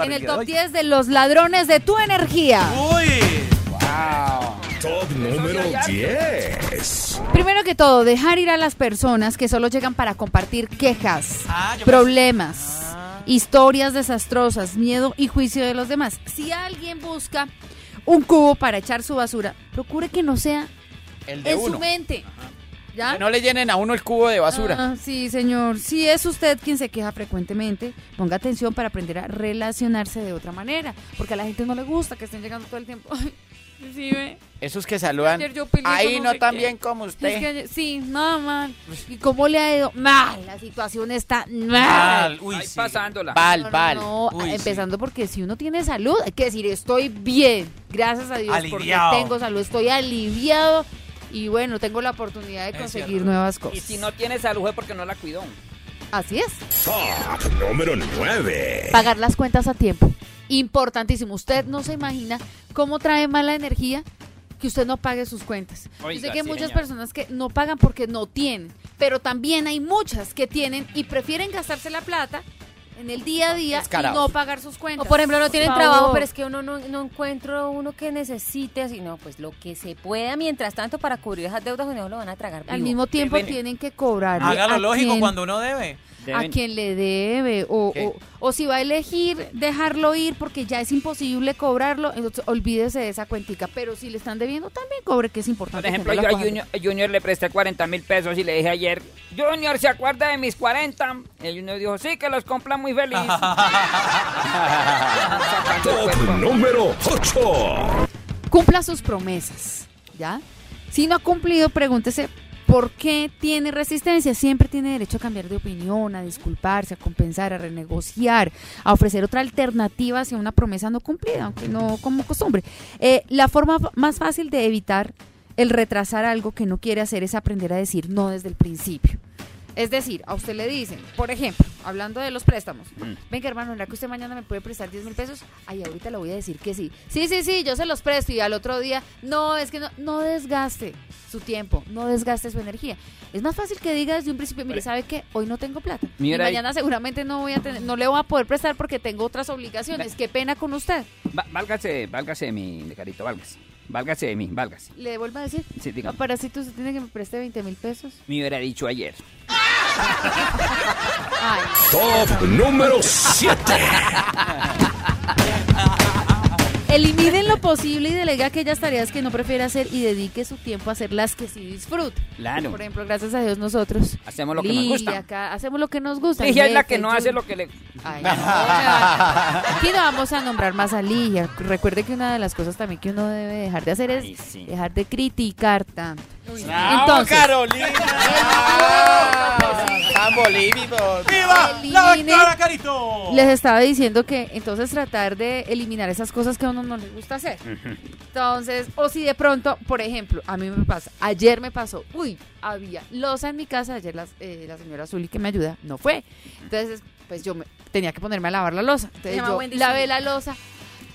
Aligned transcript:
En 0.00 0.10
el 0.10 0.24
top 0.24 0.44
10 0.46 0.72
de 0.72 0.84
los 0.84 1.08
ladrones 1.08 1.68
de 1.68 1.78
tu 1.78 1.98
energía. 1.98 2.62
Uy. 2.94 3.20
Top 4.80 5.10
número 5.10 5.60
10. 5.86 7.20
Primero 7.34 7.62
que 7.62 7.74
todo, 7.74 8.02
dejar 8.02 8.38
ir 8.38 8.48
a 8.48 8.56
las 8.56 8.74
personas 8.74 9.36
que 9.36 9.48
solo 9.48 9.68
llegan 9.68 9.92
para 9.92 10.14
compartir 10.14 10.68
quejas, 10.68 11.40
Ah, 11.46 11.76
problemas, 11.84 12.78
Ah. 12.94 13.20
historias 13.26 13.92
desastrosas, 13.92 14.76
miedo 14.76 15.12
y 15.18 15.28
juicio 15.28 15.62
de 15.62 15.74
los 15.74 15.88
demás. 15.88 16.18
Si 16.24 16.52
alguien 16.52 16.98
busca 17.02 17.48
un 18.06 18.22
cubo 18.22 18.54
para 18.54 18.78
echar 18.78 19.02
su 19.02 19.16
basura, 19.16 19.54
procure 19.74 20.08
que 20.08 20.22
no 20.22 20.38
sea 20.38 20.68
El 21.26 21.42
de 21.42 21.50
en 21.52 21.60
su 21.66 21.78
mente. 21.78 22.24
¿Ya? 22.94 23.14
Que 23.14 23.18
no 23.18 23.30
le 23.30 23.40
llenen 23.40 23.70
a 23.70 23.76
uno 23.76 23.94
el 23.94 24.02
cubo 24.02 24.28
de 24.28 24.40
basura. 24.40 24.76
Ah, 24.78 24.96
sí, 25.02 25.30
señor. 25.30 25.78
Si 25.78 26.06
es 26.06 26.26
usted 26.26 26.58
quien 26.62 26.76
se 26.78 26.88
queja 26.88 27.10
frecuentemente, 27.12 27.92
ponga 28.16 28.36
atención 28.36 28.74
para 28.74 28.88
aprender 28.88 29.18
a 29.18 29.26
relacionarse 29.28 30.20
de 30.20 30.32
otra 30.32 30.52
manera. 30.52 30.94
Porque 31.16 31.34
a 31.34 31.36
la 31.36 31.44
gente 31.44 31.64
no 31.66 31.74
le 31.74 31.82
gusta 31.84 32.16
que 32.16 32.26
estén 32.26 32.42
llegando 32.42 32.66
todo 32.66 32.76
el 32.78 32.86
tiempo. 32.86 33.08
Ay, 33.84 33.92
sí, 33.94 34.10
ve. 34.12 34.38
Esos 34.60 34.86
que 34.86 34.96
saludan. 34.96 35.40
Ayer 35.40 35.52
yo 35.54 35.66
peleé 35.66 35.90
Ahí 35.92 36.20
no 36.20 36.30
sé 36.30 36.38
tan 36.38 36.52
qué. 36.52 36.58
bien 36.58 36.76
como 36.76 37.04
Es 37.06 37.14
usted. 37.14 37.40
que 37.40 37.46
ayer- 37.48 37.68
sí, 37.68 37.98
nada 37.98 38.38
mal. 38.38 38.72
¿Y 39.08 39.16
cómo 39.16 39.48
le 39.48 39.58
ha 39.58 39.76
ido? 39.76 39.90
Mal. 39.94 40.46
La 40.46 40.56
situación 40.60 41.10
está 41.10 41.46
mal. 41.50 41.66
Mal. 41.68 42.38
Uy, 42.40 42.54
Ahí 42.54 42.66
sí. 42.68 42.76
pasándola. 42.76 43.32
Val, 43.34 43.60
No, 43.62 43.66
no, 43.66 43.72
val. 43.72 43.96
no, 43.96 44.28
Uy, 44.34 44.44
sí. 44.50 44.54
empezando 44.54 44.98
porque 44.98 45.26
si 45.26 45.42
uno 45.42 45.56
tiene 45.56 45.82
salud, 45.82 46.14
hay 46.24 46.30
que 46.30 46.44
decir 46.44 46.64
estoy 46.66 47.08
bien, 47.08 47.68
gracias 47.90 48.30
a 48.30 48.36
Dios 48.38 48.54
Aliviado. 48.54 49.10
porque 49.10 49.22
tengo 49.24 49.38
salud, 49.40 49.60
estoy 49.60 49.88
aliviado 49.88 50.86
y 51.32 51.48
bueno, 51.48 51.78
tengo 51.78 52.00
la 52.02 52.10
oportunidad 52.10 52.70
de 52.70 52.78
conseguir 52.78 53.22
nuevas 53.22 53.58
cosas. 53.58 53.78
Y 53.78 53.80
si 53.80 53.98
no 53.98 54.12
tiene 54.12 54.38
salud 54.38 54.68
es 54.68 54.74
porque 54.74 54.94
no 54.94 55.04
la 55.04 55.14
cuidó. 55.14 55.42
Así 56.10 56.38
es. 56.38 56.52
Top 56.84 57.52
número 57.58 57.96
9. 57.96 58.90
Pagar 58.92 59.16
las 59.16 59.34
cuentas 59.34 59.66
a 59.66 59.74
tiempo. 59.74 60.12
Importantísimo. 60.48 61.34
Usted 61.34 61.64
no 61.64 61.82
se 61.82 61.94
imagina 61.94 62.38
cómo 62.74 62.98
trae 62.98 63.28
mala 63.28 63.54
energía 63.54 64.02
que 64.60 64.66
usted 64.68 64.86
no 64.86 64.96
pague 64.96 65.26
sus 65.26 65.42
cuentas. 65.42 65.88
Yo 66.00 66.20
sé 66.20 66.20
que 66.30 66.38
hay 66.38 66.42
sí, 66.42 66.48
muchas 66.48 66.68
señora. 66.68 66.74
personas 66.74 67.12
que 67.12 67.26
no 67.30 67.48
pagan 67.48 67.78
porque 67.78 68.06
no 68.06 68.26
tienen, 68.26 68.72
pero 68.96 69.18
también 69.18 69.66
hay 69.66 69.80
muchas 69.80 70.34
que 70.34 70.46
tienen 70.46 70.86
y 70.94 71.04
prefieren 71.04 71.50
gastarse 71.50 71.90
la 71.90 72.00
plata 72.00 72.42
en 73.02 73.10
el 73.10 73.24
día 73.24 73.50
a 73.50 73.54
día 73.54 73.82
y 73.82 74.02
no 74.14 74.28
pagar 74.28 74.60
sus 74.60 74.78
cuentas. 74.78 75.04
O 75.06 75.08
por 75.08 75.20
ejemplo 75.20 75.38
no 75.38 75.50
tienen 75.50 75.68
favor. 75.68 75.82
trabajo, 75.82 76.10
pero 76.12 76.24
es 76.24 76.32
que 76.32 76.44
uno 76.44 76.62
no, 76.62 76.78
no 76.78 77.02
encuentro 77.02 77.70
uno 77.70 77.92
que 77.92 78.10
necesite, 78.12 78.88
sino 78.88 79.16
pues 79.18 79.38
lo 79.38 79.52
que 79.62 79.74
se 79.76 79.94
pueda 79.94 80.36
mientras 80.36 80.74
tanto 80.74 80.98
para 80.98 81.16
cubrir 81.18 81.46
esas 81.46 81.62
deudas 81.64 81.86
o 81.86 81.92
no 81.92 82.08
lo 82.08 82.16
van 82.16 82.28
a 82.28 82.36
tragar 82.36 82.64
Al 82.68 82.76
vivo. 82.76 82.86
mismo 82.86 83.06
tiempo 83.06 83.36
Deben- 83.36 83.46
tienen 83.46 83.76
que 83.76 83.90
cobrar 83.90 84.42
Hágalo 84.42 84.78
lógico 84.78 85.10
quien, 85.10 85.20
cuando 85.20 85.42
uno 85.42 85.58
debe. 85.58 85.98
a 86.32 86.44
quien 86.48 86.74
le 86.76 86.94
debe 86.94 87.64
o, 87.68 87.92
o, 87.96 88.14
o 88.38 88.52
si 88.52 88.66
va 88.66 88.76
a 88.76 88.80
elegir 88.80 89.48
dejarlo 89.52 90.14
ir 90.14 90.34
porque 90.34 90.66
ya 90.66 90.80
es 90.80 90.92
imposible 90.92 91.54
cobrarlo, 91.54 92.12
entonces 92.14 92.44
olvídese 92.46 93.00
de 93.00 93.08
esa 93.08 93.26
cuentica. 93.26 93.68
Pero 93.74 93.96
si 93.96 94.08
le 94.10 94.18
están 94.18 94.38
debiendo 94.38 94.70
también 94.70 95.02
cobre 95.04 95.28
que 95.30 95.40
es 95.40 95.48
importante. 95.48 95.88
Por 95.88 95.94
ejemplo, 95.94 96.14
yo 96.14 96.28
a. 96.28 96.40
Junior, 96.40 96.66
Junior 96.82 97.10
le 97.10 97.20
presté 97.20 97.50
40 97.50 97.86
mil 97.88 98.02
pesos 98.02 98.38
y 98.38 98.44
le 98.44 98.54
dije 98.56 98.68
ayer, 98.68 99.02
Junior, 99.36 99.78
¿se 99.78 99.88
acuerda 99.88 100.28
de 100.28 100.38
mis 100.38 100.54
40? 100.56 101.16
Y 101.42 101.46
el 101.48 101.56
Junior 101.56 101.78
dijo, 101.78 101.98
sí, 101.98 102.16
que 102.16 102.28
los 102.28 102.44
compra 102.44 102.76
muy 102.92 103.02
feliz. 103.02 103.18
Top 105.82 106.38
número 106.38 106.94
8. 107.04 108.08
cumpla 108.50 108.82
sus 108.82 109.02
promesas, 109.02 109.88
¿ya? 110.18 110.40
Si 110.90 111.06
no 111.06 111.16
ha 111.16 111.18
cumplido, 111.18 111.70
pregúntese 111.70 112.28
por 112.66 112.90
qué 112.90 113.30
tiene 113.40 113.70
resistencia. 113.70 114.34
Siempre 114.34 114.68
tiene 114.68 114.92
derecho 114.92 115.16
a 115.16 115.20
cambiar 115.20 115.48
de 115.48 115.56
opinión, 115.56 116.14
a 116.14 116.22
disculparse, 116.22 116.94
a 116.94 116.98
compensar, 116.98 117.52
a 117.52 117.58
renegociar, 117.58 118.52
a 118.84 118.92
ofrecer 118.92 119.24
otra 119.24 119.40
alternativa 119.40 120.20
hacia 120.20 120.36
una 120.36 120.52
promesa 120.52 120.90
no 120.90 121.00
cumplida, 121.00 121.46
aunque 121.46 121.68
no 121.68 121.98
como 122.00 122.24
costumbre. 122.24 122.62
Eh, 122.98 123.24
la 123.28 123.48
forma 123.48 123.78
más 123.94 124.18
fácil 124.18 124.50
de 124.50 124.66
evitar 124.66 125.14
el 125.56 125.70
retrasar 125.70 126.24
algo 126.24 126.52
que 126.52 126.66
no 126.66 126.78
quiere 126.78 127.00
hacer 127.00 127.22
es 127.22 127.34
aprender 127.34 127.72
a 127.72 127.76
decir 127.76 128.10
no 128.10 128.28
desde 128.28 128.48
el 128.48 128.54
principio. 128.54 129.18
Es 129.76 129.90
decir, 129.90 130.22
a 130.26 130.34
usted 130.34 130.54
le 130.54 130.68
dicen, 130.68 130.98
por 131.16 131.30
ejemplo, 131.30 131.64
hablando 131.84 132.20
de 132.20 132.30
los 132.30 132.44
préstamos, 132.44 132.86
Mm. 132.96 133.14
venga 133.30 133.48
hermano, 133.48 133.70
¿verdad 133.70 133.86
que 133.88 133.94
usted 133.94 134.08
mañana 134.08 134.34
me 134.34 134.42
puede 134.42 134.60
prestar 134.60 134.90
10 134.90 135.04
mil 135.04 135.14
pesos? 135.14 135.40
Ay, 135.66 135.82
ahorita 135.82 136.10
le 136.10 136.18
voy 136.18 136.30
a 136.30 136.34
decir 136.34 136.58
que 136.58 136.74
sí. 136.74 136.90
Sí, 137.08 137.26
sí, 137.28 137.42
sí, 137.42 137.64
yo 137.64 137.74
se 137.76 137.86
los 137.86 138.02
presto 138.02 138.32
y 138.32 138.40
al 138.40 138.52
otro 138.52 138.78
día, 138.80 139.02
no, 139.22 139.56
es 139.56 139.70
que 139.70 139.80
no, 139.80 139.88
no 139.98 140.20
desgaste 140.20 140.92
su 141.30 141.40
tiempo, 141.40 141.82
no 141.90 142.06
desgaste 142.06 142.50
su 142.50 142.60
energía. 142.60 142.96
Es 143.32 143.40
más 143.42 143.56
fácil 143.56 143.78
que 143.80 143.94
diga 143.94 144.14
desde 144.16 144.30
un 144.30 144.36
principio, 144.36 144.64
mire, 144.66 144.82
¿sabe 144.82 145.04
qué? 145.04 145.24
Hoy 145.32 145.46
no 145.46 145.56
tengo 145.56 145.80
plata. 145.80 146.06
Y 146.18 146.22
Mira 146.22 146.44
ahí. 146.46 146.52
mañana 146.52 146.74
seguramente 146.74 147.24
no 147.24 147.40
voy 147.40 147.52
a 147.54 147.60
tener, 147.60 147.80
no 147.80 147.96
le 147.96 148.06
voy 148.06 148.20
a 148.20 148.24
poder 148.24 148.46
prestar 148.46 148.76
porque 148.76 148.98
tengo 148.98 149.24
otras 149.24 149.48
obligaciones. 149.48 150.14
Qué 150.14 150.28
pena 150.28 150.54
con 150.54 150.74
usted. 150.74 151.04
Va- 151.36 151.46
válgase, 151.50 152.06
válgase 152.08 152.46
de 152.46 152.52
mi 152.52 152.82
de 152.82 152.94
carito, 152.94 153.24
válgase. 153.24 153.56
Válgase 153.88 154.26
de 154.26 154.36
mí, 154.36 154.48
válgase. 154.50 154.92
¿Le 154.96 155.18
vuelvo 155.18 155.38
a 155.40 155.42
decir? 155.42 155.64
Sí, 155.80 155.90
dígame. 155.92 156.16
Para 156.16 156.36
si 156.36 156.48
tú 156.48 156.62
se 156.64 156.70
tiene 156.70 156.92
que 156.92 157.00
me 157.00 157.08
preste 157.08 157.38
20 157.38 157.62
mil 157.62 157.74
pesos. 157.74 158.12
Me 158.26 158.36
hubiera 158.38 158.58
dicho 158.58 158.86
ayer. 158.86 159.14
Ay, 161.40 161.60
Top 161.90 162.42
número 162.42 162.98
7. 163.02 163.58
Elimine 166.92 167.42
lo 167.44 167.56
posible 167.56 168.10
y 168.10 168.12
delegue 168.12 168.44
aquellas 168.44 168.78
tareas 168.78 169.10
que 169.10 169.22
no 169.22 169.30
prefiere 169.30 169.64
hacer 169.64 169.86
y 169.90 170.02
dedique 170.02 170.44
su 170.44 170.56
tiempo 170.56 170.90
a 170.90 170.92
hacer 170.92 171.10
las 171.10 171.34
que 171.34 171.48
sí 171.48 171.60
disfrute. 171.64 172.20
Claro. 172.36 172.70
Por 172.70 172.82
ejemplo, 172.82 173.06
gracias 173.06 173.32
a 173.32 173.40
Dios 173.40 173.56
nosotros. 173.56 174.18
Hacemos 174.26 174.54
lo 174.54 174.62
que 174.62 174.74
nos 174.74 174.88
gusta. 174.88 175.16
acá, 175.16 175.54
hacemos 175.54 175.80
lo 175.80 175.88
que 175.88 176.00
nos 176.00 176.20
gusta. 176.20 176.44
Ligia 176.44 176.66
es 176.66 176.74
la 176.74 176.84
que 176.84 176.98
no 176.98 177.10
hace 177.10 177.32
lo 177.32 177.46
que 177.46 177.56
le... 177.56 177.68
Ay, 178.04 178.22
Aquí 178.26 179.86
no 179.86 179.98
vamos 180.02 180.34
a 180.34 180.42
nombrar 180.42 180.74
más 180.74 180.92
a 180.92 181.00
Ligia. 181.00 181.48
Recuerde 181.60 182.02
que 182.02 182.12
una 182.12 182.34
de 182.34 182.38
las 182.38 182.54
cosas 182.54 182.76
también 182.76 183.00
que 183.00 183.08
uno 183.08 183.26
debe 183.26 183.54
dejar 183.54 183.84
de 183.86 183.90
hacer 183.92 184.10
es 184.10 184.38
sí. 184.38 184.66
dejar 184.66 184.92
de 184.92 185.06
criticar 185.06 185.86
tanto. 185.86 186.22
¡Vamos, 186.46 186.60
Entonces- 187.00 187.38
Carolina! 187.38 187.88
¡Tan 190.14 190.34
bolívidos! 190.34 191.26
¡Viva 191.26 191.80
la 191.84 192.14
Elimine- 192.14 192.32
doctora 192.32 192.56
Carito! 192.56 193.30
Les 193.34 193.48
estaba 193.48 193.80
diciendo 193.80 194.24
que 194.24 194.50
entonces 194.52 194.90
tratar 194.90 195.36
de 195.36 195.60
eliminar 195.68 196.08
esas 196.10 196.30
cosas 196.32 196.58
que 196.58 196.66
a 196.66 196.70
uno 196.70 196.82
no 196.82 196.96
le 196.96 197.08
gusta 197.10 197.36
hacer. 197.36 197.58
Entonces, 198.28 198.88
o 198.94 199.08
si 199.08 199.24
de 199.24 199.34
pronto, 199.34 199.78
por 199.86 200.00
ejemplo, 200.00 200.42
a 200.46 200.56
mí 200.56 200.70
me 200.70 200.84
pasa, 200.84 201.10
ayer 201.20 201.60
me 201.60 201.70
pasó, 201.70 202.04
uy, 202.14 202.38
había 202.60 203.02
losa 203.10 203.48
en 203.48 203.56
mi 203.56 203.66
casa, 203.66 203.94
ayer 203.94 204.14
las- 204.14 204.30
eh, 204.40 204.64
la 204.68 204.76
señora 204.78 205.06
Zuli 205.06 205.28
que 205.28 205.38
me 205.38 205.48
ayuda 205.48 205.76
no 205.82 205.98
fue. 205.98 206.24
Entonces, 206.62 207.02
pues 207.28 207.42
yo 207.42 207.54
me, 207.54 207.64
tenía 207.90 208.12
que 208.12 208.20
ponerme 208.20 208.48
a 208.48 208.50
lavar 208.50 208.74
la 208.74 208.82
losa. 208.82 209.08
Entonces 209.16 209.36
yo 209.36 209.58
lavé 209.78 210.06
la 210.06 210.20
losa. 210.20 210.54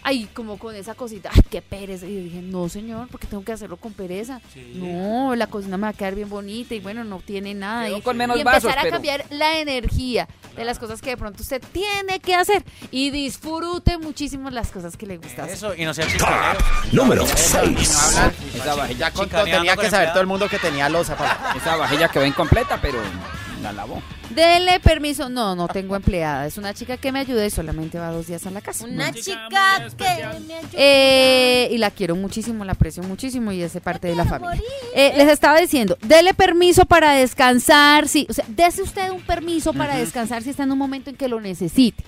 Ay, 0.09 0.29
como 0.34 0.57
con 0.57 0.73
esa 0.73 0.95
cosita, 0.95 1.29
ay, 1.34 1.41
qué 1.50 1.62
pereza. 1.62 2.06
Y 2.06 2.16
yo 2.16 2.22
dije, 2.23 2.41
no, 2.41 2.69
señor, 2.69 3.09
porque 3.12 3.28
tengo 3.28 3.44
que 3.44 3.51
hacerlo 3.51 3.75
con 3.75 3.91
pereza. 3.91 4.40
Sí. 4.53 4.72
No, 4.75 5.35
la 5.35 5.47
cocina 5.47 5.75
me 5.75 5.84
va 5.84 5.90
a 5.90 5.94
quedar 5.94 6.16
bien 6.16 6.29
bonita 6.29 6.73
y 6.75 6.79
bueno, 6.79 7.03
no 7.03 7.19
tiene 7.19 7.53
nada. 7.53 7.90
Y, 7.90 8.01
con 8.01 8.16
menos 8.16 8.38
y 8.38 8.40
empezar 8.40 8.62
vasos, 8.63 8.78
a 8.78 8.81
pero- 8.84 8.94
cambiar 8.94 9.25
la 9.31 9.59
energía 9.59 10.28
de 10.56 10.63
las 10.63 10.79
cosas 10.79 11.01
que 11.01 11.09
de 11.09 11.18
pronto 11.18 11.44
usted 11.44 11.62
tiene 11.73 12.19
que 12.22 12.35
hacer 12.35 12.63
y 12.90 13.09
disfrute 13.09 13.97
muchísimo 13.97 14.50
las 14.50 14.72
cosas 14.72 14.95
que 14.95 15.06
le 15.07 15.18
gusta 15.18 15.44
hacer. 15.44 15.56
Eso, 15.56 15.75
y 15.75 15.84
no 15.84 15.94
sea 15.94 16.06
Top 16.06 16.13
chistonero. 16.13 16.59
número 16.94 17.24
Eso, 17.25 17.63
y 17.66 17.72
no 17.72 17.78
6. 17.79 17.97
hablar. 18.16 18.34
Esa 18.56 18.75
vajilla, 18.75 19.12
chicaneando 19.12 19.57
tenía 19.57 19.75
con 19.75 19.84
que 19.85 19.91
saber 19.91 20.07
empleado. 20.07 20.13
todo 20.13 20.22
el 20.22 20.28
mundo 20.28 20.47
que 20.50 20.59
tenía 20.59 20.88
losa. 20.89 21.18
esa 21.56 21.75
vajilla 21.75 22.07
quedó 22.07 22.25
incompleta, 22.25 22.79
pero 22.81 22.97
la 23.62 23.72
lavó. 23.73 24.01
Dele 24.29 24.79
permiso. 24.79 25.29
No, 25.29 25.56
no 25.56 25.68
tengo 25.68 25.95
empleada. 25.95 26.45
Es 26.45 26.57
una 26.57 26.73
chica 26.73 26.97
que 26.97 27.12
me 27.12 27.19
ayuda 27.19 27.45
y 27.45 27.50
solamente 27.50 27.97
va 27.97 28.12
dos 28.12 28.28
días 28.28 28.45
a 28.45 28.51
la 28.51 28.62
casa. 28.62 28.85
Una 28.85 29.07
No. 29.12 29.13
chica 29.13 29.47
que 29.97 30.06
me 30.47 30.53
ayuda. 30.56 30.69
Eh, 30.73 31.69
y 31.72 31.78
la 31.78 31.91
quiero 31.91 32.16
muchísimo, 32.16 32.63
la 32.66 32.73
aprecio 32.73 33.03
muchísimo 33.03 33.51
y 33.51 33.63
hace 33.63 33.81
parte 33.81 34.07
de 34.07 34.16
la 34.16 34.25
familia. 34.25 34.62
Eh, 34.94 35.13
les 35.16 35.29
estaba 35.29 35.59
diciendo, 35.59 35.97
dele 36.01 36.34
permiso 36.34 36.85
para 36.85 37.13
descansar, 37.13 38.07
sí, 38.07 38.28
o 38.29 38.34
sea, 38.34 38.45
dese 38.47 38.81
usted 38.81 39.09
un 39.12 39.22
permiso 39.22 39.74
para 39.74 39.95
descansar 39.97 40.44
si 40.44 40.50
está 40.50 40.63
en 40.63 40.72
un 40.72 40.78
momento 40.78 41.09
en 41.09 41.16
que 41.16 41.28
lo 41.28 41.39
necesite. 41.39 42.03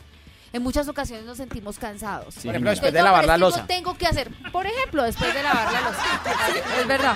En 0.51 0.63
muchas 0.63 0.87
ocasiones 0.87 1.25
nos 1.25 1.37
sentimos 1.37 1.77
cansados. 1.77 2.33
Sí, 2.33 2.41
Por 2.41 2.51
ejemplo, 2.51 2.71
después 2.71 2.91
de 2.93 3.01
lavar 3.03 3.25
la 3.25 3.37
losa. 3.37 3.65
Tengo 3.67 3.95
que 3.95 4.07
hacer, 4.07 4.29
por 4.51 4.65
ejemplo, 4.65 5.03
después 5.03 5.33
de 5.33 5.43
lavar 5.43 5.71
la 5.71 5.81
losa. 5.81 6.21
Es 6.81 6.87
verdad. 6.87 7.15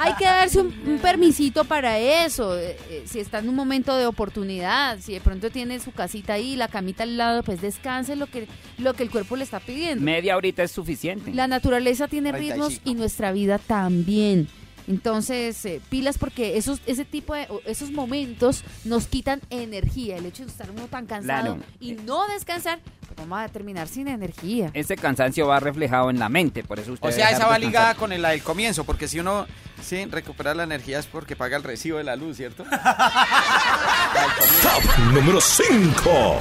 Hay 0.00 0.14
que 0.16 0.24
darse 0.24 0.60
un, 0.60 0.66
un 0.86 0.98
permisito 0.98 1.64
para 1.64 1.98
eso. 1.98 2.58
eh, 2.58 2.76
eh, 2.90 3.04
si 3.06 3.20
está 3.20 3.38
en 3.38 3.48
un 3.48 3.54
momento 3.54 3.96
de 3.96 4.06
oportunidad, 4.06 4.98
si 5.00 5.14
de 5.14 5.20
pronto 5.20 5.50
tiene 5.50 5.80
su 5.80 5.92
casita 5.92 6.34
ahí, 6.34 6.56
la 6.56 6.68
camita 6.68 7.04
al 7.04 7.16
lado, 7.16 7.42
pues 7.42 7.60
descanse 7.60 8.16
lo 8.16 8.26
que, 8.26 8.46
lo 8.78 8.94
que 8.94 9.02
el 9.02 9.10
cuerpo 9.10 9.36
le 9.36 9.44
está 9.44 9.60
pidiendo. 9.60 10.04
Media 10.04 10.36
horita 10.36 10.62
es 10.62 10.72
suficiente. 10.72 11.32
La 11.32 11.46
naturaleza 11.46 12.08
tiene 12.08 12.30
35. 12.32 12.68
ritmos 12.68 12.80
y 12.84 12.94
nuestra 12.94 13.32
vida 13.32 13.58
también. 13.58 14.48
Entonces, 14.88 15.64
eh, 15.64 15.80
pilas 15.88 16.18
porque 16.18 16.56
esos, 16.56 16.80
ese 16.86 17.04
tipo 17.04 17.34
de, 17.34 17.46
esos 17.66 17.90
momentos 17.92 18.64
nos 18.84 19.06
quitan 19.06 19.40
energía. 19.50 20.16
El 20.16 20.26
hecho 20.26 20.44
de 20.44 20.50
estar 20.50 20.70
uno 20.70 20.86
tan 20.88 21.06
cansado 21.06 21.56
Claro. 21.56 21.58
y 21.80 21.92
no 21.92 22.26
descansar, 22.28 22.80
pues 23.06 23.16
vamos 23.16 23.38
a 23.38 23.48
terminar 23.48 23.86
sin 23.88 24.08
energía. 24.08 24.70
Ese 24.74 24.96
cansancio 24.96 25.46
va 25.46 25.60
reflejado 25.60 26.10
en 26.10 26.18
la 26.18 26.28
mente, 26.28 26.64
por 26.64 26.78
eso 26.80 26.92
usted 26.92 27.08
O 27.08 27.12
sea, 27.12 27.30
esa 27.30 27.46
va 27.46 27.58
ligada 27.58 27.94
con 27.94 28.12
el- 28.12 28.22
la 28.22 28.30
del 28.30 28.42
comienzo, 28.42 28.84
porque 28.84 29.06
si 29.08 29.20
uno 29.20 29.46
sí 29.82 30.04
recupera 30.06 30.54
la 30.54 30.62
energía 30.64 30.98
es 30.98 31.06
porque 31.06 31.36
paga 31.36 31.56
el 31.56 31.62
recibo 31.62 31.98
de 31.98 32.04
la 32.04 32.16
luz, 32.16 32.36
¿cierto? 32.36 32.64
Top 34.62 34.98
número 35.12 35.40
5. 35.40 36.38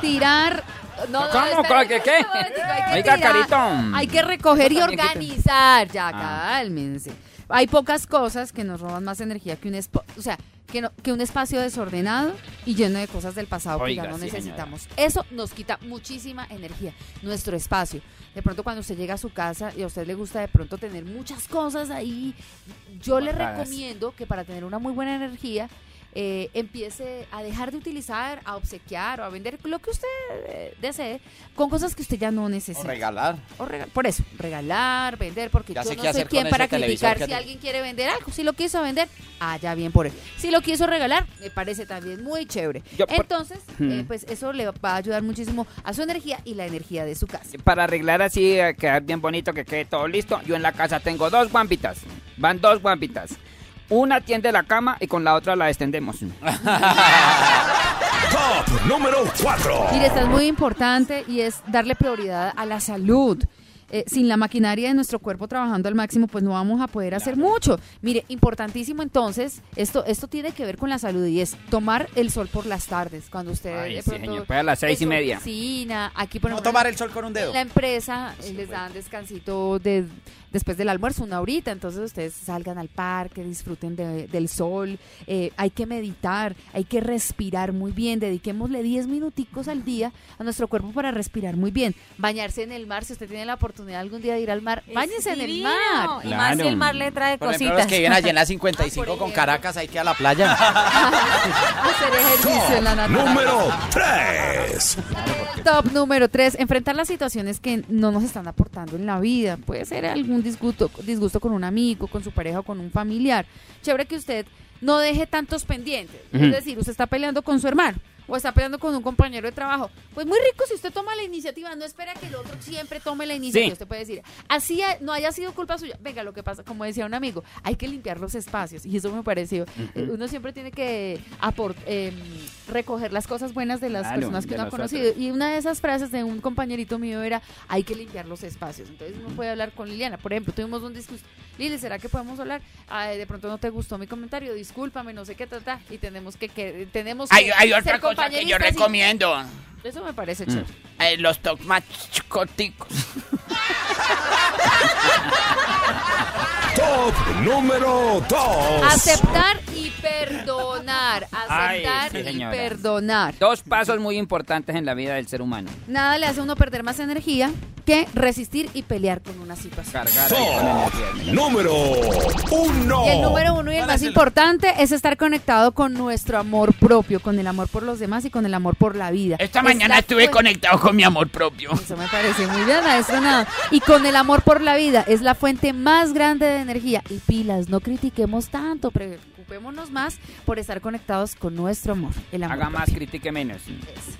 Tirar 0.00 0.62
No, 1.10 1.20
no, 1.26 1.30
¿Cómo? 1.30 1.62
¿Qué, 1.88 2.00
qué? 2.00 2.10
hay 2.12 2.22
que 2.24 2.92
Oiga, 3.10 3.16
tirar, 3.16 3.20
Carito. 3.20 3.56
Hay 3.96 4.06
que 4.06 4.22
recoger 4.22 4.72
y 4.72 4.80
organizar. 4.80 5.88
Ya, 5.90 6.08
Ah. 6.14 6.52
cálmense. 6.60 7.10
Hay 7.48 7.66
pocas 7.66 8.06
cosas 8.06 8.52
que 8.52 8.64
nos 8.64 8.80
roban 8.80 9.04
más 9.04 9.20
energía 9.20 9.56
que 9.56 9.68
un 9.68 9.74
o 9.74 10.22
sea, 10.22 10.38
que, 10.70 10.80
no- 10.80 10.90
que 11.02 11.12
un 11.12 11.20
espacio 11.20 11.60
desordenado 11.60 12.32
y 12.66 12.74
lleno 12.74 12.98
de 12.98 13.06
cosas 13.08 13.34
del 13.34 13.46
pasado 13.46 13.84
que 13.84 13.94
ya 13.94 14.06
no 14.08 14.16
sí, 14.18 14.24
necesitamos. 14.24 14.88
Eso 14.96 15.24
nos 15.30 15.52
quita 15.52 15.78
muchísima 15.82 16.46
energía, 16.50 16.92
nuestro 17.22 17.56
espacio. 17.56 18.00
De 18.34 18.42
pronto 18.42 18.64
cuando 18.64 18.80
usted 18.80 18.96
llega 18.96 19.14
a 19.14 19.18
su 19.18 19.32
casa 19.32 19.72
y 19.76 19.82
a 19.82 19.86
usted 19.86 20.06
le 20.06 20.14
gusta 20.14 20.40
de 20.40 20.48
pronto 20.48 20.78
tener 20.78 21.04
muchas 21.04 21.46
cosas 21.46 21.90
ahí, 21.90 22.34
yo 23.00 23.20
le 23.20 23.32
recomiendo 23.32 24.12
que 24.16 24.26
para 24.26 24.44
tener 24.44 24.64
una 24.64 24.78
muy 24.78 24.92
buena 24.92 25.14
energía 25.14 25.68
eh, 26.14 26.48
empiece 26.54 27.26
a 27.32 27.42
dejar 27.42 27.70
de 27.72 27.78
utilizar, 27.78 28.40
a 28.44 28.56
obsequiar 28.56 29.20
o 29.20 29.24
a 29.24 29.28
vender 29.28 29.58
lo 29.64 29.78
que 29.80 29.90
usted 29.90 30.06
eh, 30.46 30.74
desee 30.80 31.20
con 31.54 31.68
cosas 31.70 31.94
que 31.94 32.02
usted 32.02 32.18
ya 32.18 32.30
no 32.30 32.44
O 32.44 32.48
necesita. 32.48 32.86
regalar. 32.86 33.36
O 33.58 33.64
rega- 33.66 33.86
por 33.92 34.06
eso, 34.06 34.22
regalar, 34.38 35.16
vender, 35.18 35.50
porque 35.50 35.74
Ya 35.74 35.82
yo 35.82 35.94
no 35.94 36.12
soy 36.12 36.24
quien 36.26 36.48
para 36.48 36.68
criticar 36.68 37.18
si 37.18 37.26
te- 37.26 37.34
alguien 37.34 37.58
quiere 37.58 37.80
vender 37.82 38.08
algo. 38.08 38.30
Si 38.32 38.42
lo 38.42 38.52
quiso 38.52 38.80
vender, 38.82 39.08
ya 39.60 39.74
bien 39.74 39.92
por 39.92 40.06
él. 40.06 40.12
Si 40.38 40.50
lo 40.50 40.60
quiso 40.60 40.86
regalar, 40.86 41.26
me 41.40 41.50
parece 41.50 41.84
también 41.86 42.22
muy 42.22 42.46
chévere. 42.46 42.82
Yo 42.96 43.06
Entonces, 43.08 43.58
eh, 43.80 44.04
pues 44.06 44.24
eso 44.28 44.52
le 44.52 44.66
va 44.70 44.74
a 44.92 44.96
ayudar 44.96 45.22
muchísimo 45.22 45.66
a 45.82 45.92
su 45.92 46.02
energía 46.02 46.40
y 46.44 46.54
la 46.54 46.66
energía 46.66 47.04
de 47.04 47.14
su 47.14 47.26
casa. 47.26 47.50
Para 47.64 47.84
arreglar 47.84 48.22
así, 48.22 48.58
a 48.60 48.72
quedar 48.74 49.02
bien 49.02 49.20
bonito, 49.20 49.52
que 49.52 49.64
quede 49.64 49.84
todo 49.84 50.06
listo, 50.08 50.40
yo 50.42 50.54
en 50.56 50.62
la 50.62 50.72
casa 50.72 51.00
tengo 51.00 51.28
dos 51.30 51.50
guampitas. 51.50 51.98
Van 52.36 52.60
dos 52.60 52.80
guampitas. 52.80 53.32
Una 53.90 54.20
tiende 54.20 54.50
la 54.50 54.62
cama 54.62 54.96
y 55.00 55.06
con 55.06 55.24
la 55.24 55.34
otra 55.34 55.56
la 55.56 55.68
extendemos. 55.68 56.16
Top 56.20 56.26
número 58.86 59.24
4. 59.42 59.88
Mire, 59.92 60.06
esta 60.06 60.22
es 60.22 60.28
muy 60.28 60.46
importante 60.46 61.24
y 61.28 61.40
es 61.40 61.60
darle 61.66 61.94
prioridad 61.94 62.52
a 62.56 62.64
la 62.64 62.80
salud. 62.80 63.44
Eh, 63.96 64.04
sin 64.08 64.26
la 64.26 64.36
maquinaria 64.36 64.88
de 64.88 64.94
nuestro 64.94 65.20
cuerpo 65.20 65.46
trabajando 65.46 65.88
al 65.88 65.94
máximo, 65.94 66.26
pues 66.26 66.42
no 66.42 66.50
vamos 66.50 66.80
a 66.80 66.88
poder 66.88 67.14
hacer 67.14 67.36
mucho. 67.36 67.78
Mire, 68.02 68.24
importantísimo 68.26 69.04
entonces, 69.04 69.60
esto, 69.76 70.04
esto 70.04 70.26
tiene 70.26 70.50
que 70.50 70.64
ver 70.66 70.76
con 70.78 70.88
la 70.90 70.98
salud 70.98 71.24
y 71.26 71.40
es 71.40 71.56
tomar 71.70 72.08
el 72.16 72.32
sol 72.32 72.48
por 72.48 72.66
las 72.66 72.86
tardes. 72.88 73.26
Cuando 73.30 73.52
usted 73.52 73.72
Ay, 73.78 73.94
de 73.94 74.02
sí, 74.02 74.10
pronto 74.10 74.26
señor, 74.26 74.46
pues 74.48 74.58
a 74.58 74.62
las 74.64 74.80
seis 74.80 75.00
y 75.00 75.06
media. 75.06 75.36
oficina, 75.38 76.10
aquí 76.16 76.40
por 76.40 76.50
No 76.50 76.56
ejemplo, 76.56 76.70
tomar 76.72 76.88
el 76.88 76.96
sol 76.96 77.10
con 77.12 77.24
un 77.26 77.32
dedo. 77.32 77.52
la 77.52 77.60
empresa 77.60 78.34
eh, 78.42 78.52
les 78.52 78.68
dan 78.68 78.92
descansito 78.92 79.78
de, 79.78 80.06
después 80.50 80.76
del 80.76 80.88
almuerzo, 80.88 81.22
una 81.22 81.40
horita, 81.40 81.70
entonces 81.70 82.00
ustedes 82.02 82.34
salgan 82.34 82.78
al 82.78 82.88
parque, 82.88 83.44
disfruten 83.44 83.94
de- 83.94 84.26
del 84.26 84.48
sol, 84.48 84.98
eh, 85.28 85.52
hay 85.56 85.70
que 85.70 85.86
meditar, 85.86 86.56
hay 86.72 86.82
que 86.82 87.00
respirar 87.00 87.72
muy 87.72 87.92
bien, 87.92 88.18
dediquémosle 88.18 88.82
10 88.82 89.06
minuticos 89.06 89.68
al 89.68 89.84
día 89.84 90.10
a 90.36 90.42
nuestro 90.42 90.66
cuerpo 90.66 90.90
para 90.90 91.12
respirar 91.12 91.56
muy 91.56 91.70
bien, 91.70 91.94
bañarse 92.18 92.64
en 92.64 92.72
el 92.72 92.88
mar, 92.88 93.04
si 93.04 93.12
usted 93.12 93.28
tiene 93.28 93.44
la 93.46 93.54
oportunidad 93.54 93.83
algún 93.92 94.22
día 94.22 94.34
de 94.34 94.40
ir 94.40 94.50
al 94.50 94.62
mar, 94.62 94.82
bañese 94.94 95.32
en 95.32 95.40
el 95.40 95.62
mar. 95.62 96.20
Y 96.24 96.28
más 96.28 96.56
si 96.56 96.66
el 96.66 96.76
mar 96.76 96.94
le 96.94 97.12
trae 97.12 97.38
Por 97.38 97.48
ejemplo, 97.48 97.68
cositas. 97.70 97.86
que 97.86 97.98
vienen 97.98 98.16
allí 98.16 98.28
en 98.28 98.34
la 98.36 98.40
Ah, 98.44 98.46
55 98.46 99.06
por 99.06 99.18
con. 99.18 99.32
Caracas, 99.32 99.76
hay 99.76 99.88
que 99.88 99.94
ir 99.94 100.00
a 100.00 100.04
la 100.04 100.14
playa. 100.14 100.52
Hacer 100.54 102.14
ejercicio 102.14 102.76
en 102.76 102.84
la 102.84 102.94
naturaleza. 102.94 103.34
Número 103.34 103.72
3. 103.90 104.98
Top 105.64 105.92
número 105.92 106.28
3, 106.28 106.56
enfrentar 106.60 106.94
las 106.94 107.08
situaciones 107.08 107.60
que 107.60 107.84
no 107.88 108.12
nos 108.12 108.22
están 108.22 108.46
aportando 108.48 108.96
en 108.96 109.06
la 109.06 109.18
vida. 109.20 109.56
Puede 109.56 109.84
ser 109.84 110.06
algún 110.06 110.42
disgusto, 110.42 110.90
disgusto 111.02 111.40
con 111.40 111.52
un 111.52 111.64
amigo, 111.64 112.06
con 112.06 112.22
su 112.22 112.32
pareja 112.32 112.60
o 112.60 112.62
con 112.62 112.80
un 112.80 112.90
familiar. 112.90 113.46
Chévere 113.82 114.06
que 114.06 114.16
usted 114.16 114.46
no 114.80 114.98
deje 114.98 115.26
tantos 115.26 115.64
pendientes. 115.64 116.20
Es 116.32 116.52
decir, 116.52 116.78
usted 116.78 116.92
está 116.92 117.06
peleando 117.06 117.42
con 117.42 117.60
su 117.60 117.68
hermano 117.68 117.98
o 118.26 118.36
está 118.36 118.52
peleando 118.52 118.78
con 118.78 118.94
un 118.94 119.02
compañero 119.02 119.46
de 119.48 119.52
trabajo. 119.52 119.90
Pues 120.14 120.26
muy 120.26 120.38
rico 120.50 120.64
si 120.66 120.74
usted 120.74 120.92
toma 120.92 121.14
la 121.14 121.22
iniciativa, 121.22 121.74
no 121.76 121.84
espera 121.84 122.14
que 122.14 122.26
el 122.26 122.34
otro 122.34 122.56
siempre 122.60 123.00
tome 123.00 123.26
la 123.26 123.34
iniciativa. 123.34 123.66
Sí. 123.66 123.72
Usted 123.72 123.86
puede 123.86 124.00
decir, 124.00 124.22
así 124.48 124.80
no 125.00 125.12
haya 125.12 125.30
sido 125.32 125.52
culpa 125.52 125.78
suya. 125.78 125.98
Venga, 126.00 126.22
lo 126.22 126.32
que 126.32 126.42
pasa, 126.42 126.62
como 126.64 126.84
decía 126.84 127.06
un 127.06 127.14
amigo, 127.14 127.44
hay 127.62 127.76
que 127.76 127.88
limpiar 127.88 128.18
los 128.20 128.34
espacios. 128.34 128.86
Y 128.86 128.96
eso 128.96 129.10
me 129.12 129.22
pareció. 129.22 129.66
Eh, 129.94 130.08
Uno 130.10 130.28
siempre 130.28 130.52
tiene 130.52 130.70
que 130.72 131.20
aport- 131.40 131.76
em, 131.86 132.14
recoger 132.68 133.12
las 133.12 133.26
cosas 133.26 133.52
buenas 133.54 133.80
de 133.80 133.90
las 133.90 134.02
Claro, 134.02 134.16
personas 134.20 134.46
que 134.46 134.54
uno 134.54 134.62
ha 134.64 134.68
conocido. 134.70 135.12
Y 135.18 135.30
una 135.30 135.50
de 135.50 135.58
esas 135.58 135.80
frases 135.80 136.10
de 136.10 136.24
un 136.24 136.40
compañerito 136.40 136.98
mío 136.98 137.22
era, 137.22 137.42
hay 137.68 137.82
que 137.84 137.94
limpiar 137.94 138.26
los 138.26 138.42
espacios. 138.42 138.88
Entonces 138.88 139.16
uno 139.24 139.34
puede 139.36 139.50
hablar 139.50 139.72
con 139.72 139.88
Liliana. 139.88 140.16
Por 140.18 140.32
ejemplo, 140.32 140.52
tuvimos 140.54 140.82
un 140.82 140.94
discurso. 140.94 141.24
Lili, 141.58 141.78
¿será 141.78 141.98
que 141.98 142.08
podemos 142.08 142.40
hablar? 142.40 142.60
Ay, 142.88 143.18
de 143.18 143.26
pronto 143.26 143.48
no 143.48 143.58
te 143.58 143.70
gustó 143.70 143.96
mi 143.98 144.06
comentario, 144.06 144.54
discúlpame, 144.54 145.12
no 145.12 145.24
sé 145.24 145.34
qué 145.34 145.46
trata. 145.46 145.78
Y 145.90 145.98
tenemos 145.98 146.36
que, 146.36 146.48
que 146.48 146.88
tenemos 146.92 147.28
que 147.30 147.36
Hay, 147.36 147.50
hay 147.56 147.68
ser 147.70 147.80
otra 147.80 148.00
cosa 148.00 148.28
que 148.30 148.44
yo 148.44 148.56
y- 148.56 148.58
recomiendo. 148.58 149.44
Eso 149.84 150.02
me 150.02 150.14
parece 150.14 150.44
Mm. 150.46 150.48
chévere. 150.48 150.66
eh, 151.00 151.16
los 151.18 151.38
tomaticos. 151.40 152.88
Top 156.76 157.14
número 157.44 158.24
2. 158.28 158.82
Aceptar 158.92 159.60
y 159.76 159.90
perdonar. 159.90 161.28
Ay, 161.48 161.84
Aceptar 161.84 162.10
sí, 162.10 162.18
y 162.18 162.24
señora. 162.24 162.50
perdonar. 162.56 163.34
Dos 163.38 163.62
pasos 163.62 163.98
muy 164.00 164.16
importantes 164.18 164.74
en 164.76 164.84
la 164.86 164.94
vida 164.94 165.14
del 165.14 165.26
ser 165.28 165.42
humano. 165.42 165.70
Nada 165.86 166.18
le 166.18 166.26
hace 166.26 166.40
a 166.40 166.42
uno 166.42 166.56
perder 166.56 166.82
más 166.82 166.98
energía 167.00 167.50
que 167.84 168.06
resistir 168.14 168.70
y 168.72 168.82
pelear 168.82 169.20
con 169.20 169.38
una 169.40 169.56
situación. 169.56 170.04
Cargar 170.04 170.32
ahí 170.32 170.56
con 170.56 170.66
energía. 171.02 171.32
Número 171.34 171.74
1. 172.50 173.06
Y 173.06 173.08
el 173.10 173.20
número 173.22 173.54
uno 173.54 173.70
y 173.70 173.74
el 173.76 173.80
¿Cuál 173.84 173.88
más 173.94 174.02
importante 174.02 174.72
es 174.78 174.90
estar 174.92 175.16
conectado 175.18 175.72
con 175.72 175.92
nuestro 175.92 176.38
amor 176.38 176.72
propio, 176.74 177.20
con 177.20 177.38
el 177.38 177.46
amor 177.46 177.68
por 177.68 177.82
los 177.82 177.98
demás 177.98 178.24
y 178.24 178.30
con 178.30 178.46
el 178.46 178.54
amor 178.54 178.76
por 178.76 178.96
la 178.96 179.10
vida. 179.10 179.36
Esta 179.38 179.58
Es 179.58 179.64
mañana 179.64 179.98
estuve 179.98 180.30
conectado 180.30 180.80
con 180.80 180.96
mi 180.96 181.02
amor 181.04 181.28
propio. 181.28 181.72
Eso 181.72 181.96
me 181.96 182.08
parece 182.08 182.46
muy 182.46 182.64
bien, 182.64 182.82
maestro. 182.82 183.20
Nada. 183.20 183.46
Y 183.70 183.80
con 183.80 184.06
el 184.06 184.16
amor 184.16 184.42
por 184.42 184.62
la 184.62 184.76
vida 184.76 185.04
es 185.06 185.20
la 185.20 185.34
fuente 185.34 185.72
más 185.74 186.14
grande 186.14 186.46
de 186.46 186.60
energía. 186.60 187.02
Y 187.10 187.18
pilas, 187.18 187.68
no 187.68 187.80
critiquemos 187.80 188.48
tanto, 188.48 188.90
preocupémonos 188.90 189.90
más 189.90 190.16
por 190.46 190.58
estar 190.58 190.80
conectados 190.80 191.33
con 191.38 191.54
nuestro 191.54 191.92
amor. 191.92 192.12
El 192.32 192.42
amor 192.42 192.56
Haga 192.56 192.70
más, 192.70 192.90
critique 192.90 193.30
menos. 193.32 193.62
Eso. 193.62 194.18